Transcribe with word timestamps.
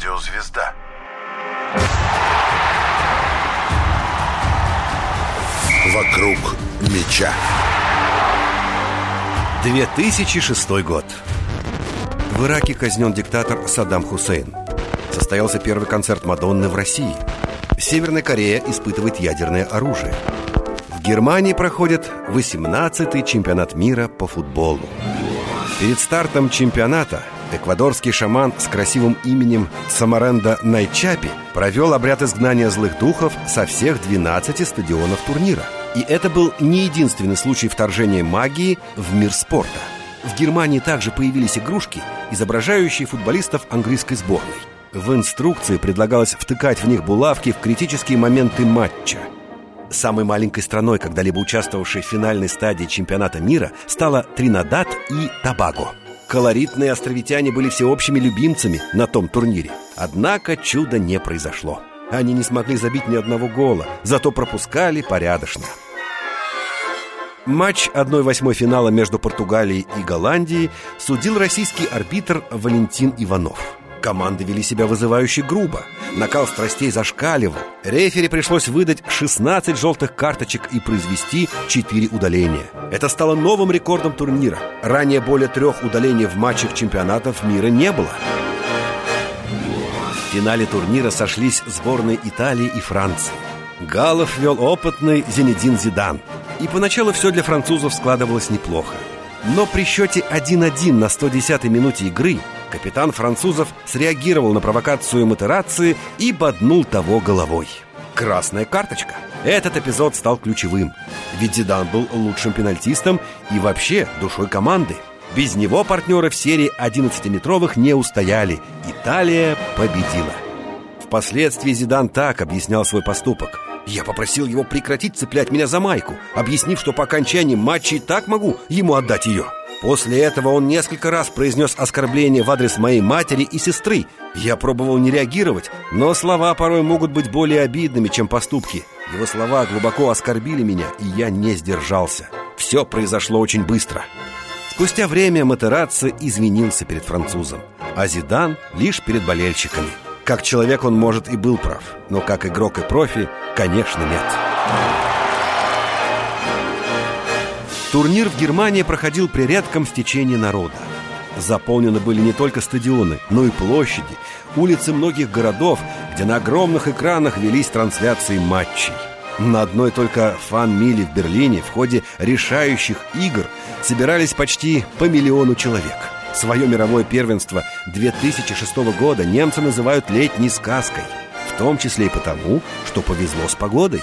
Радиозвезда. 0.00 0.72
Вокруг 5.94 6.38
меча. 6.80 7.30
2006 9.62 10.70
год. 10.82 11.04
В 12.32 12.46
Ираке 12.46 12.72
казнен 12.72 13.12
диктатор 13.12 13.68
Саддам 13.68 14.02
Хусейн. 14.02 14.54
Состоялся 15.12 15.58
первый 15.58 15.86
концерт 15.86 16.24
Мадонны 16.24 16.70
в 16.70 16.74
России. 16.74 17.14
Северная 17.78 18.22
Корея 18.22 18.62
испытывает 18.68 19.20
ядерное 19.20 19.64
оружие. 19.64 20.14
В 20.88 21.02
Германии 21.02 21.52
проходит 21.52 22.10
18-й 22.28 23.22
чемпионат 23.24 23.74
мира 23.74 24.08
по 24.08 24.26
футболу. 24.26 24.88
Перед 25.78 25.98
стартом 25.98 26.48
чемпионата 26.48 27.22
эквадорский 27.52 28.12
шаман 28.12 28.52
с 28.58 28.66
красивым 28.66 29.16
именем 29.24 29.68
Самаренда 29.88 30.58
Найчапи 30.62 31.30
провел 31.54 31.94
обряд 31.94 32.22
изгнания 32.22 32.70
злых 32.70 32.98
духов 32.98 33.32
со 33.46 33.66
всех 33.66 34.00
12 34.02 34.66
стадионов 34.66 35.20
турнира. 35.26 35.64
И 35.94 36.00
это 36.00 36.30
был 36.30 36.52
не 36.60 36.84
единственный 36.84 37.36
случай 37.36 37.68
вторжения 37.68 38.22
магии 38.22 38.78
в 38.96 39.14
мир 39.14 39.32
спорта. 39.32 39.78
В 40.22 40.38
Германии 40.38 40.78
также 40.78 41.10
появились 41.10 41.58
игрушки, 41.58 42.02
изображающие 42.30 43.06
футболистов 43.06 43.66
английской 43.70 44.14
сборной. 44.14 44.48
В 44.92 45.14
инструкции 45.14 45.78
предлагалось 45.78 46.34
втыкать 46.34 46.82
в 46.82 46.88
них 46.88 47.04
булавки 47.04 47.52
в 47.52 47.58
критические 47.58 48.18
моменты 48.18 48.64
матча. 48.64 49.18
Самой 49.90 50.24
маленькой 50.24 50.62
страной, 50.62 50.98
когда-либо 50.98 51.38
участвовавшей 51.38 52.02
в 52.02 52.06
финальной 52.06 52.48
стадии 52.48 52.84
чемпионата 52.84 53.40
мира, 53.40 53.72
стала 53.86 54.24
Тринадад 54.36 54.88
и 55.10 55.30
Табаго. 55.42 55.99
Колоритные 56.30 56.92
островитяне 56.92 57.50
были 57.50 57.68
всеобщими 57.70 58.20
любимцами 58.20 58.80
на 58.92 59.08
том 59.08 59.26
турнире. 59.26 59.72
Однако 59.96 60.56
чуда 60.56 60.96
не 60.96 61.18
произошло. 61.18 61.82
Они 62.08 62.32
не 62.32 62.44
смогли 62.44 62.76
забить 62.76 63.08
ни 63.08 63.16
одного 63.16 63.48
гола, 63.48 63.88
зато 64.04 64.30
пропускали 64.30 65.02
порядочно. 65.02 65.64
Матч 67.46 67.88
1-8 67.92 68.54
финала 68.54 68.90
между 68.90 69.18
Португалией 69.18 69.88
и 69.98 70.02
Голландией 70.04 70.70
судил 70.98 71.36
российский 71.36 71.86
арбитр 71.86 72.44
Валентин 72.52 73.12
Иванов. 73.18 73.79
Команды 74.00 74.44
вели 74.44 74.62
себя 74.62 74.86
вызывающе 74.86 75.42
грубо. 75.42 75.82
Накал 76.16 76.46
страстей 76.46 76.90
зашкаливал. 76.90 77.58
Рефери 77.84 78.28
пришлось 78.28 78.68
выдать 78.68 79.02
16 79.08 79.78
желтых 79.78 80.14
карточек 80.14 80.62
и 80.72 80.80
произвести 80.80 81.48
4 81.68 82.08
удаления. 82.08 82.66
Это 82.90 83.08
стало 83.08 83.34
новым 83.34 83.70
рекордом 83.70 84.12
турнира. 84.12 84.58
Ранее 84.82 85.20
более 85.20 85.48
трех 85.48 85.84
удалений 85.84 86.26
в 86.26 86.36
матчах 86.36 86.74
чемпионатов 86.74 87.44
мира 87.44 87.66
не 87.66 87.92
было. 87.92 88.10
В 90.12 90.32
финале 90.32 90.64
турнира 90.64 91.10
сошлись 91.10 91.62
сборные 91.66 92.18
Италии 92.24 92.70
и 92.74 92.80
Франции. 92.80 93.32
Галов 93.80 94.38
вел 94.38 94.62
опытный 94.62 95.24
Зенедин 95.28 95.78
Зидан. 95.78 96.20
И 96.60 96.68
поначалу 96.68 97.12
все 97.12 97.30
для 97.30 97.42
французов 97.42 97.94
складывалось 97.94 98.50
неплохо. 98.50 98.94
Но 99.56 99.66
при 99.66 99.84
счете 99.84 100.20
1-1 100.30 100.92
на 100.92 101.06
110-й 101.06 101.68
минуте 101.68 102.06
игры 102.06 102.38
капитан 102.70 103.12
французов 103.12 103.68
среагировал 103.84 104.52
на 104.52 104.60
провокацию 104.60 105.26
Матерации 105.26 105.96
и 106.18 106.32
боднул 106.32 106.84
того 106.84 107.20
головой. 107.20 107.68
Красная 108.14 108.64
карточка. 108.64 109.14
Этот 109.44 109.76
эпизод 109.76 110.14
стал 110.14 110.36
ключевым. 110.36 110.92
Ведь 111.38 111.54
Зидан 111.54 111.86
был 111.88 112.06
лучшим 112.12 112.52
пенальтистом 112.52 113.20
и 113.50 113.58
вообще 113.58 114.08
душой 114.20 114.48
команды. 114.48 114.96
Без 115.36 115.54
него 115.54 115.84
партнеры 115.84 116.30
в 116.30 116.34
серии 116.34 116.70
11-метровых 116.80 117.78
не 117.78 117.94
устояли. 117.94 118.60
Италия 118.88 119.56
победила. 119.76 120.34
Впоследствии 121.04 121.72
Зидан 121.72 122.08
так 122.08 122.40
объяснял 122.40 122.84
свой 122.84 123.02
поступок– 123.02 123.60
я 123.86 124.04
попросил 124.04 124.46
его 124.46 124.62
прекратить 124.62 125.16
цеплять 125.16 125.50
меня 125.50 125.66
за 125.66 125.80
майку, 125.80 126.14
объяснив, 126.34 126.78
что 126.78 126.92
по 126.92 127.04
окончании 127.04 127.56
матча 127.56 127.96
и 127.96 127.98
так 127.98 128.28
могу 128.28 128.56
ему 128.68 128.94
отдать 128.94 129.26
ее. 129.26 129.46
После 129.80 130.20
этого 130.20 130.50
он 130.50 130.68
несколько 130.68 131.10
раз 131.10 131.30
произнес 131.30 131.74
оскорбление 131.76 132.42
в 132.42 132.50
адрес 132.50 132.76
моей 132.76 133.00
матери 133.00 133.42
и 133.42 133.58
сестры. 133.58 134.06
Я 134.34 134.56
пробовал 134.56 134.98
не 134.98 135.10
реагировать, 135.10 135.70
но 135.90 136.12
слова 136.12 136.54
порой 136.54 136.82
могут 136.82 137.12
быть 137.12 137.30
более 137.30 137.62
обидными, 137.62 138.08
чем 138.08 138.28
поступки. 138.28 138.84
Его 139.14 139.24
слова 139.24 139.64
глубоко 139.64 140.10
оскорбили 140.10 140.62
меня, 140.62 140.86
и 140.98 141.06
я 141.06 141.30
не 141.30 141.54
сдержался. 141.54 142.28
Все 142.56 142.84
произошло 142.84 143.40
очень 143.40 143.64
быстро. 143.64 144.04
Спустя 144.70 145.08
время 145.08 145.44
Матерацци 145.44 146.14
извинился 146.20 146.84
перед 146.84 147.04
французом, 147.04 147.60
а 147.96 148.06
Зидан 148.06 148.56
лишь 148.74 149.02
перед 149.02 149.24
болельщиками. 149.24 149.90
Как 150.24 150.42
человек 150.42 150.84
он, 150.84 150.94
может, 150.94 151.28
и 151.28 151.36
был 151.36 151.56
прав, 151.56 151.82
но 152.08 152.20
как 152.20 152.46
игрок 152.46 152.78
и 152.78 152.82
профи, 152.82 153.28
конечно, 153.56 154.02
нет. 154.02 155.19
Турнир 157.92 158.28
в 158.28 158.38
Германии 158.38 158.82
проходил 158.82 159.28
при 159.28 159.42
редком 159.42 159.84
стечении 159.84 160.36
народа. 160.36 160.74
Заполнены 161.36 161.98
были 161.98 162.20
не 162.20 162.32
только 162.32 162.60
стадионы, 162.60 163.18
но 163.30 163.44
и 163.44 163.50
площади, 163.50 164.16
улицы 164.54 164.92
многих 164.92 165.30
городов, 165.30 165.80
где 166.14 166.24
на 166.24 166.36
огромных 166.36 166.86
экранах 166.86 167.38
велись 167.38 167.66
трансляции 167.66 168.38
матчей. 168.38 168.92
На 169.38 169.62
одной 169.62 169.90
только 169.90 170.36
фан-миле 170.48 171.04
в 171.04 171.14
Берлине 171.14 171.62
в 171.62 171.70
ходе 171.70 172.04
решающих 172.18 172.98
игр 173.14 173.46
собирались 173.82 174.34
почти 174.34 174.84
по 174.98 175.04
миллиону 175.04 175.54
человек– 175.54 175.96
Свое 176.32 176.66
мировое 176.68 177.02
первенство 177.02 177.64
2006 177.86 178.76
года 178.98 179.24
немцы 179.24 179.60
называют 179.60 180.10
летней 180.10 180.48
сказкой 180.48 181.02
В 181.48 181.58
том 181.58 181.76
числе 181.76 182.06
и 182.06 182.08
потому, 182.08 182.60
что 182.86 183.02
повезло 183.02 183.48
с 183.48 183.56
погодой 183.56 184.00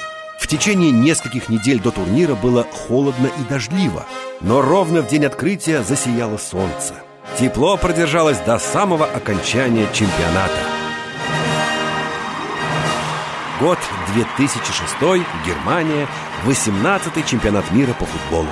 В 0.47 0.49
течение 0.49 0.91
нескольких 0.91 1.49
недель 1.49 1.81
до 1.81 1.91
турнира 1.91 2.33
было 2.33 2.63
холодно 2.63 3.27
и 3.27 3.43
дождливо 3.49 4.05
Но 4.39 4.61
ровно 4.61 5.01
в 5.01 5.07
день 5.09 5.25
открытия 5.25 5.83
засияло 5.83 6.37
солнце. 6.37 6.93
Тепло 7.37 7.75
продержалось 7.75 8.37
до 8.39 8.57
самого 8.57 9.05
окончания 9.07 9.85
чемпионата. 9.91 10.55
Год 13.59 13.77
2006, 14.15 14.95
Германия, 15.45 16.07
18-й 16.45 17.23
чемпионат 17.23 17.69
мира 17.71 17.91
по 17.91 18.05
футболу 18.05 18.47